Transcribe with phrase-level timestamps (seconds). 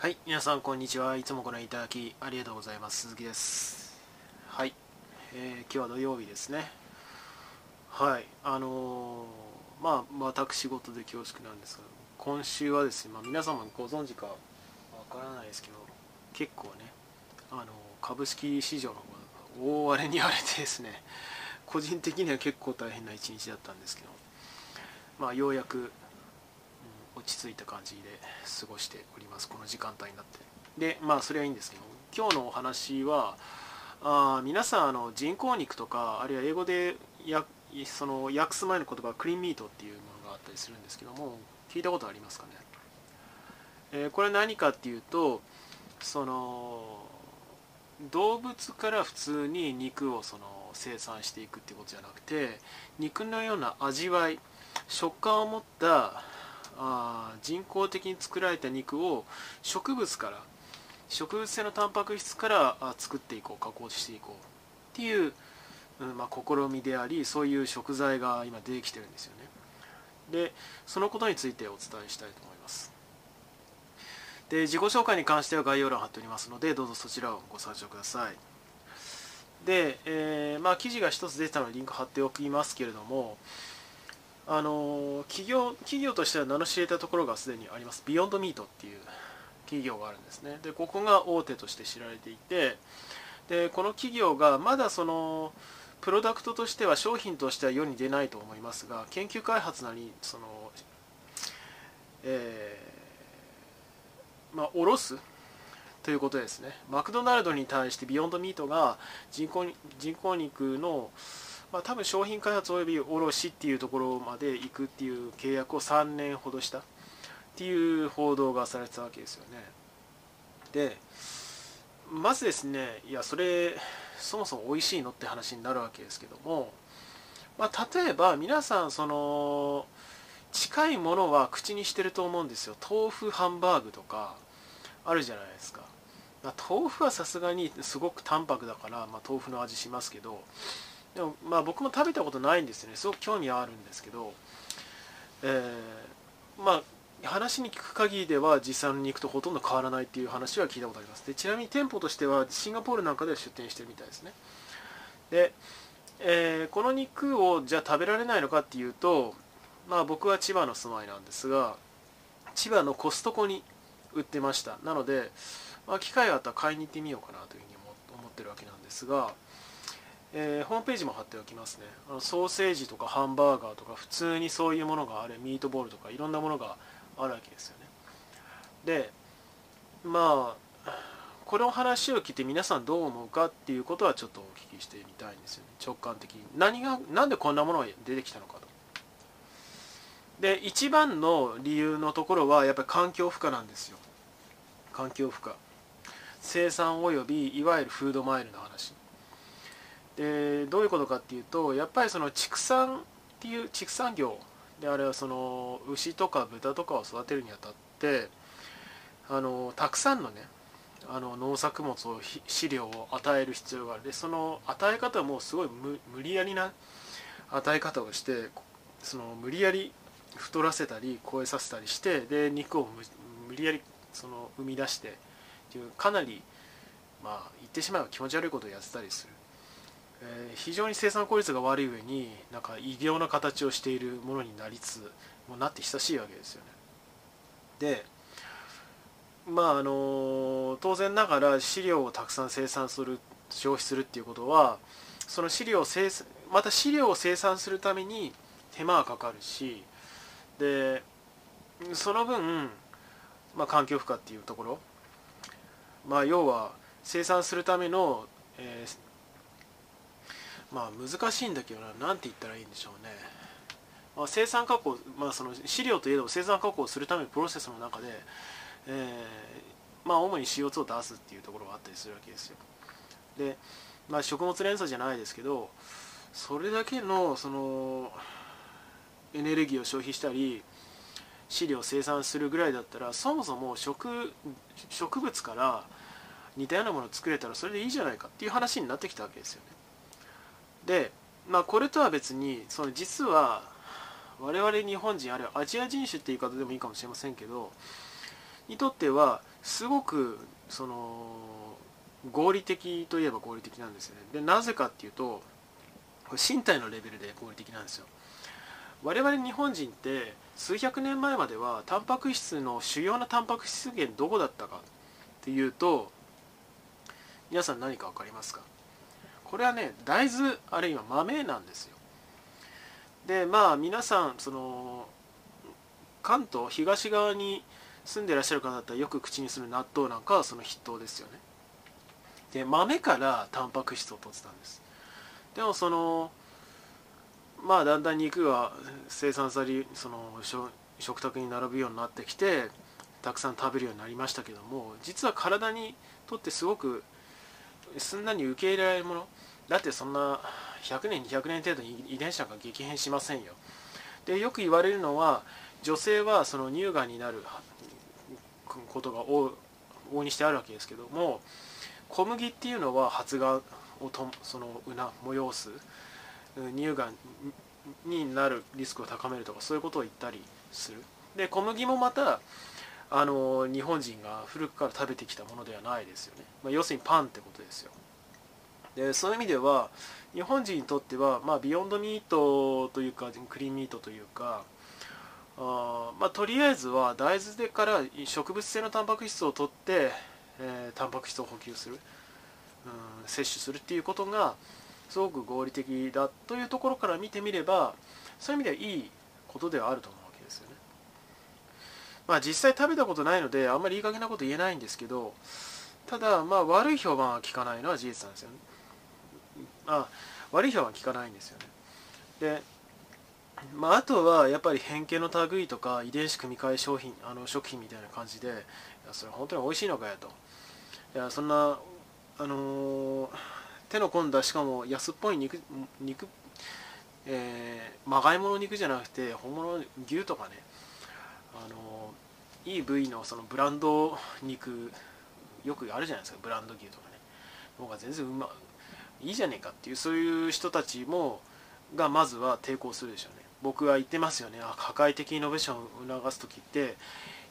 [0.00, 1.16] はい、皆さんこんにちは。
[1.16, 3.08] いつもご覧いただきありがとうございます。
[3.08, 3.98] 鈴木です。
[4.46, 4.72] はい、
[5.34, 6.70] えー今日は土曜日ですね。
[7.90, 11.82] はい、あのーまあ私事で恐縮なんですが、
[12.16, 14.34] 今週はですね、まあ、皆様ご存知かわ
[15.10, 15.74] からないですけど、
[16.32, 16.72] 結構ね、
[17.50, 17.66] あのー
[18.00, 19.00] 株式市場の方
[19.64, 21.02] が大荒れに荒れてですね、
[21.66, 24.10] 個人的には結構大変な一日だったんですけど、
[25.18, 25.90] まあようやく
[27.28, 28.00] 落ち着いた感じで
[28.60, 29.48] 過ごしております。
[29.50, 30.38] この時間帯になって。
[30.78, 31.82] でまあそれはいいんですけど
[32.16, 33.36] 今日のお話は
[34.02, 37.44] あ皆さんあの人工肉とかあるいは英語でや
[37.84, 41.36] その訳す前の言葉クリーンミートっていうものがあったりするんですけども
[41.68, 42.52] 聞いたことありますかね、
[43.92, 45.42] えーこれ何かっていうと
[46.00, 47.04] その
[48.12, 52.60] 動物から普通に肉をその生産していくっていうことじゃなくて
[52.98, 54.38] 肉のような味わい
[54.86, 56.22] 食感を持った
[56.78, 59.24] あ人工的に作られた肉を
[59.62, 60.38] 植物から
[61.08, 65.32] 植物性のタンパク質からあ作っていこう加工していこうっていう、
[66.16, 69.48] まあ、試みでありそういう食材が今出てきてるんですよね。
[70.30, 70.52] で
[70.86, 72.92] そのことについてお伝えしたいと思います。
[74.50, 78.36] で自己紹介に関しては概要欄貼っておりますのでどうぞそちらをご参照ください。
[79.66, 83.36] で、えーまあ、記事が一つ出てたのでリンク貼っておきますけれども
[84.50, 88.02] あの企業企業としては名の知れたところがすでにあります。
[88.06, 88.98] ビヨンドミートっていう
[89.66, 90.58] 企業があるんですね。
[90.62, 92.78] でここが大手として知られていて
[93.48, 95.52] でこの企業がまだその
[96.00, 100.70] プロダクトとしては商品としては世に出ないと思いますが研究開発なりその
[102.24, 105.18] えーまあ卸す
[106.02, 106.70] ということですね。
[106.90, 108.96] マクドナルドに対してビヨンドミートが
[109.30, 109.66] 人工
[109.98, 111.10] 人工肉の
[111.72, 116.82] まあ、多分商品開発および卸っていうところまで行くっていう契約を3年ほどしたっ
[117.56, 119.64] ていう報道がされてたわけですよね。
[120.72, 120.96] で
[122.10, 123.76] まずですねいやそれ
[124.18, 126.72] そもそも美味しいのって話になるわけですけども、
[127.58, 129.86] まあ、例えば皆さんその
[130.52, 132.76] 近いものは口にしてると思うんですよ。
[132.88, 134.34] 豆腐ハンバーグとか
[135.04, 135.82] あるじゃないですか、
[136.42, 140.42] まあ、豆腐はさすがにすごく淡白だから、まあ、豆腐の味しますけど
[141.18, 142.96] でもまあ僕も食べたことないんですよね。
[142.96, 144.32] すごく興味はあるんですけど、
[145.42, 146.82] えーまあ
[147.24, 151.26] 話に聞く限りでは実際の肉とほとんど変わらないっていう話は聞いたことあります。
[151.26, 154.32] でちなみに店舗としてはシンガポールなんかでは出店してるみたいですね。
[155.32, 155.52] で、
[156.20, 159.34] えーこの肉をじゃあ食べられないのかっていうと
[159.90, 161.74] まあ僕は千葉の住まいなんですが
[162.54, 163.64] 千葉のコストコに
[164.12, 164.78] 売ってました。
[164.84, 165.32] なので、
[165.88, 169.32] まあ、機会があったら買いに行ってみようかなというふうに思思ってるわけなんですが
[170.34, 171.86] えーホームページも貼っておきますね。
[172.10, 176.76] あのソーセージとかハンバーガーとか普通にそういうものがあるミートボールとかいろんなものが
[177.16, 177.86] あるわけですよね。
[178.84, 179.10] で
[180.04, 180.56] ま
[180.86, 180.92] あ
[181.46, 185.70] この話を聞いて皆さんどう思うかっていうことはちょっとお聞きしてみたいんですよね。
[185.84, 186.42] 直感的に。
[186.56, 188.68] 何がなんでこんなものが出てきたのかと。
[190.40, 193.96] で一番の理由のところはやっぱり環境負荷なんですよ。
[194.92, 195.54] 環境負荷。
[196.40, 198.92] 生産およびいわゆるフードマイルの話。
[200.18, 203.00] でどういうことかっていうとやっぱりその畜産っ
[203.38, 204.36] ていう畜産業
[204.80, 208.28] であれはその牛とか豚とかを育てるにあたって
[209.28, 210.42] あのたくさんのね
[211.08, 214.02] あの農作物を飼料を与える必要がある。
[214.02, 215.68] でその与え方もすごい
[216.12, 216.72] 無理やりな
[217.50, 218.50] 与え方をして
[219.00, 219.92] その無理やり
[220.34, 223.02] 太らせたり超えさせたりしてで肉を無
[223.48, 223.80] 無理やり
[224.12, 225.12] その生み出してっ
[225.70, 226.42] ていうかなり
[227.22, 229.37] まあ言ってしまえば気持ち悪いことをやってたりする。
[230.22, 235.12] え非常に生産効率が悪い上になんか異形な形をしているものになりつつ
[235.48, 236.70] もうなって久しいわけですよね。
[237.78, 238.04] で
[239.46, 243.18] まああの当然ながら飼料をたくさん生産する
[243.50, 244.78] 消費するっていうことは
[245.26, 248.32] その飼料を生産また飼料を生産するために
[248.72, 249.82] 手間がかかるし
[250.58, 251.02] で
[251.92, 252.68] その分、
[253.56, 254.78] まあ、環境負荷っていうところ
[256.06, 256.72] まあ要は
[257.04, 258.26] 生産するための、
[258.58, 259.07] えー
[260.72, 261.88] まあ難しいんだけどな。
[262.00, 263.10] 何て言ったらいいんでしょうね、
[264.16, 268.08] まあ、生産加工、まあ、その飼料といえども生産加工するためのプロセスの中で、
[268.86, 269.68] えー
[270.08, 272.56] まあ主に CO2 を出すっていうところがあったりするわけですよ。
[273.36, 273.58] で、
[274.08, 275.68] まあ、食物連鎖じゃないですけど
[276.32, 278.10] それだけのその
[279.34, 280.62] エネルギーを消費したり
[281.50, 284.32] 飼料を生産するぐらいだったらそもそも植
[284.88, 285.84] 植物から
[286.56, 289.77] 似たようなものを作れたらそれでいいじゃないかっていう話になってきたわけですよね。
[290.88, 291.12] で、
[291.46, 293.62] まあ、これとは別にその実は
[294.40, 297.70] 我々日本人あるいはアジア人種っていう言い方でもいいかもしれませんけど
[298.68, 300.38] にとってはすごく
[300.68, 301.76] その
[302.32, 304.22] 合理的といえば合理的なんですよね。
[304.32, 305.42] でなぜかっていうと
[306.32, 308.06] 身体のレベルで合理的なんですよ。
[309.02, 314.80] 我々日本人って数百年前まではタンパク質の主要なタンパク質源どこだったかっ
[315.42, 316.10] ていうと
[317.50, 318.60] 皆さん何か分かりますか？
[319.50, 321.96] これはね大豆あるいは豆なんですよ。
[323.26, 325.06] でまあ皆さんその
[326.22, 327.62] 関東東側に
[328.04, 331.38] 住んでらっしゃる方だったらよく口にする納豆なんかはその筆頭ですよね。
[332.52, 334.82] で豆からタンパク質を取ってたんです。
[335.54, 336.30] でもその
[337.62, 338.72] まあだんだん肉が
[339.08, 340.40] 生産されその
[340.98, 342.68] 食卓に並ぶようになってきて
[343.22, 345.94] たくさん食べるようになりましたけども実は体に
[346.26, 347.02] とってすごく
[347.98, 349.26] すんなに受け入れられるもの？
[349.68, 350.40] だってそんな
[350.82, 353.52] 100年200年程度に遺伝子なんか激変しませんよ。
[354.24, 355.42] でよく言われるのは
[355.82, 357.42] 女性はその乳がんになる
[358.88, 361.40] ことが往々にしてあるわけですけども
[362.08, 363.60] 小麦っていうのは発芽
[364.00, 365.70] をとそのうな催す
[366.74, 367.14] 乳がん
[368.04, 370.42] になるリスクを高めるとかそういうことを言ったり
[370.72, 371.02] する。
[371.36, 372.40] で小麦もまた
[373.10, 377.90] あの日本人が古くから食べてきたものではないですよね、まあ、要するにパンってことですよ。
[378.96, 379.88] でそういう意味では
[380.34, 384.62] 日本人にとっては、まあ、ビヨンドミートというかクリーンミートというか
[385.60, 390.12] あまあ、とりあえずは大豆でから植物性のタンパク質を取って、
[390.60, 391.96] えー、タンパク質を補給する、
[392.86, 394.54] うん、摂取するっていうことが
[395.08, 397.94] すごく合理的だというところから見てみれば
[398.38, 399.10] そういう意味ではいい
[399.48, 400.17] ことではあると思。
[402.28, 405.32] まあ実際食べたことないのであんまりいい加減なこと言えないんですけど
[406.06, 408.56] ただまあ悪い評判は聞かないのは事実なんですよね。
[409.86, 410.06] あ
[410.52, 411.66] 悪い評判は聞かないんですよね。
[412.40, 412.62] で
[413.74, 418.64] まあ、あとはやっぱり変形の類とか遺伝子組み換え商品あの食品みたいな感じで
[419.12, 420.28] それ本当に美味しいのかよと
[421.14, 421.78] いやそんな、
[422.38, 423.28] あのー、
[423.88, 425.60] 手の込んだしかも安っぽい肉
[426.00, 426.28] 肉、
[427.26, 430.50] えー、まがいもの肉じゃなくて本物の牛とかね、
[431.54, 432.12] あの、
[432.64, 434.92] いい部位のそのブランド肉
[435.64, 436.38] よくあるじゃないですか。
[436.42, 437.18] ブランド牛とかね。
[437.78, 438.48] 僕は全然うま
[439.20, 441.40] いいじゃねえかっていうそういう人たちも
[441.96, 443.44] がまずは抵抗するでしょうね。
[443.62, 444.58] 僕は言ってますよね。
[444.62, 446.96] あ破壊的イノベーションを促す時って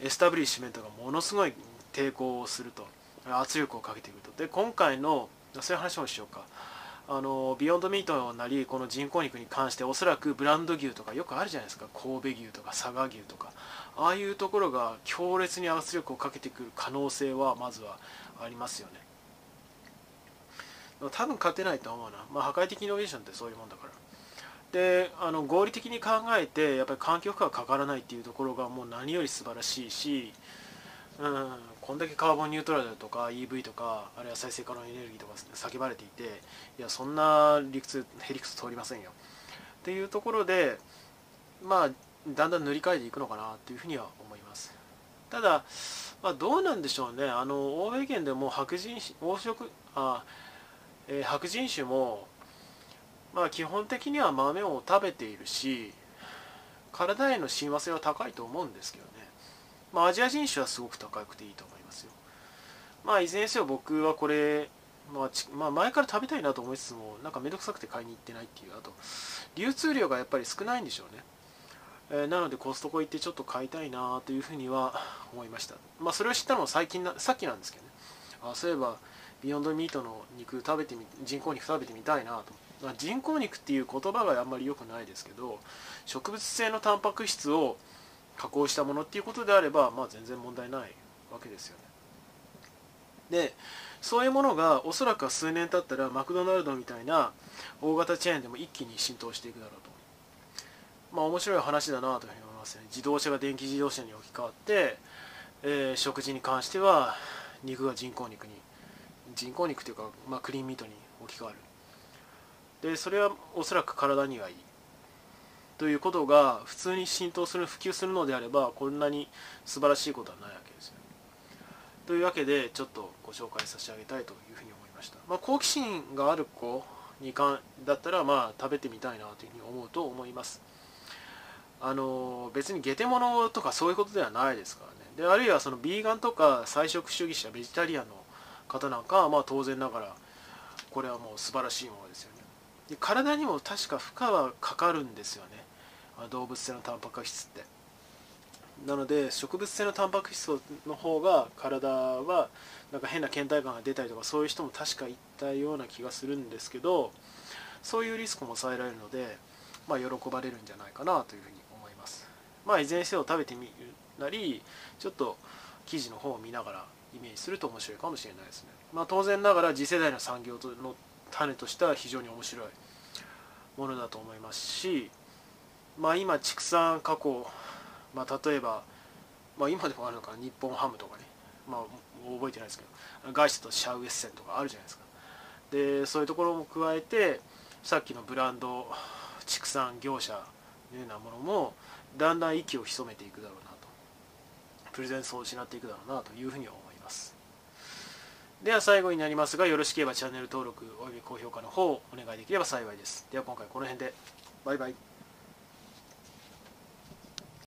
[0.00, 1.52] エスタブリッシュメントがものすごい
[1.92, 2.86] 抵抗をすると。
[3.24, 4.30] 圧力をかけてくると。
[4.36, 5.28] で今回の
[5.60, 6.44] そういう話もしようか。
[7.08, 11.86] あのビヨンドミートなりこの人工肉に関しておそらくブランド牛とかよくあるじゃないですか。
[11.92, 13.50] 神戸牛とか佐賀牛とか。
[13.96, 17.98] ああいうところが強烈に圧力をかけてくる可能性はまずは
[18.40, 19.02] ありますよね。
[21.10, 23.92] 多分勝てないと思うな、まあ、破壊的イノベーションってそういうもんだから。
[24.72, 30.32] であの合理的に考えてやっぱり環境負荷がかからないっていうところがもう何より素晴らしいし、
[31.18, 31.50] うん、
[31.82, 36.40] こんだけカーボンニュートラルとか EV とかあるいは再生可能エネルギーとか叫ばれていて
[36.78, 39.10] いやそんな理屈へりくつ通りませんよ。
[39.80, 40.78] っていうところで
[41.60, 41.90] まあ
[42.28, 44.72] だんだん塗り替えていくのかなというふうには思います。
[45.28, 45.64] ただ、
[46.22, 47.28] まあ、どうなんでしょうね。
[47.28, 50.22] あの欧米圏でも白人黄色あ、
[51.08, 52.28] えー、白人種も
[53.34, 55.92] まあ基本的には豆を食べているし
[56.92, 59.31] 体への親和性は高いと思うんですけどね。
[59.92, 62.12] まあアジア人種はすごく高くていいと思いますよ
[63.04, 64.68] まあいずれにせよ僕はこれ、
[65.12, 68.92] まあち、まあ、前から食べたいなと思いつつもなんかめんどくさくて買いに行ってないっていうあと
[69.54, 71.22] 流通量がやっぱり少ないんでしょうね
[72.24, 75.00] えなのでコストコ行ってちょっと買いたいなというふうには
[75.32, 75.76] 思いました。
[75.98, 77.90] まあ、それを知ったのは最近な、さっきなんですけどね。
[78.42, 78.98] あそういえば、
[79.42, 85.60] ビヨンドミートの肉食べてみ、人工肉食べてみたいなとまあ、人工肉っていう言葉があんまり良くないですけど
[86.04, 87.76] 植物性のタンパク質を
[88.36, 90.92] 加工したものっていうことであれば、まあ、全然問題ない
[91.32, 91.84] わけですよね。
[93.30, 93.54] で
[94.00, 97.32] そういうものがおそらく数年経ったらマクドナルドみたいな
[97.80, 99.90] 大型チェーンでも一気に浸透していくだろうと。
[101.16, 102.82] まあ面白い話だなというふうに思いますね。
[102.88, 104.98] 自動車が電気自動車に置き換わって、
[105.62, 107.14] えー、食事に関しては
[107.62, 108.52] 肉が人工肉に
[109.34, 111.56] 人工肉というか、まあ、クリーンミートに置き換わる。
[112.82, 114.56] でそれはおそらく体にはいい
[115.82, 119.26] ということが普通に浸透する普及するのであればこんなに
[119.64, 121.00] 素晴らしいことはないわけですよ、ね。
[122.06, 126.84] というわけでちょっとご紹介差し上げたいというふうに思いました、まあ、好奇心がある子
[127.20, 130.62] にかんだったらまあ食べてみたいなというふうに思うと思います。
[131.80, 135.10] あの別にゲテモノとかそういうことではないですからね。
[135.16, 138.14] であるいはそのビーガンとか菜食主義者ベジタリアンの
[138.68, 140.14] 方なんかはまあ当然ながら
[140.92, 142.44] これはもう素晴らしいものですよね。
[142.88, 145.71] で体にも確か負荷はかかるんですよね。
[146.30, 147.64] 動物性のタンパク質って。
[148.86, 150.50] なので植物性のタンパク質
[150.86, 152.48] の方が体は
[152.90, 157.12] なんか変な倦怠感が出たりとかそういう人も確かいたような気がするんですけど
[157.82, 159.36] そういうリスクも抑えられるので、
[159.88, 162.28] まあ、喜ばれるんじゃないかなというふうに思います。
[162.66, 163.72] まあいずれにせよ食べてみる
[164.18, 164.62] なり
[164.98, 165.36] ちょっと
[165.86, 168.70] 記事の方を見ながらイメージすると面白いかもしれないですね。
[168.92, 170.94] まあ当然ながら次世代の産業の
[171.30, 172.66] 種としては非常に面白い
[173.76, 175.10] ものだと思いますし
[175.98, 177.46] まあ今畜産加工
[178.14, 178.82] まあ、例えば、
[179.58, 181.24] まあ、今でもあるのかな日本ハムとかね、
[181.68, 181.80] まあ、
[182.34, 182.84] 覚えてないですけ
[183.26, 185.04] ど外資とシャウエッセンとかあるじゃないですか。
[185.70, 187.40] でそういうところも加えて
[187.82, 188.86] さっきのブランド
[189.46, 190.34] 畜産業者
[190.92, 191.74] のようなものも
[192.18, 193.88] だんだん息を潜めていくだろうなと。
[194.92, 197.34] プレゼンスを失っていくだろうなというふうに思います。
[198.62, 203.26] では最後になりますがよろしければチャンネル登録および高評価の方をお願いできれば幸いです。
[203.32, 204.14] では今回この辺で。
[204.64, 205.11] バイバイ。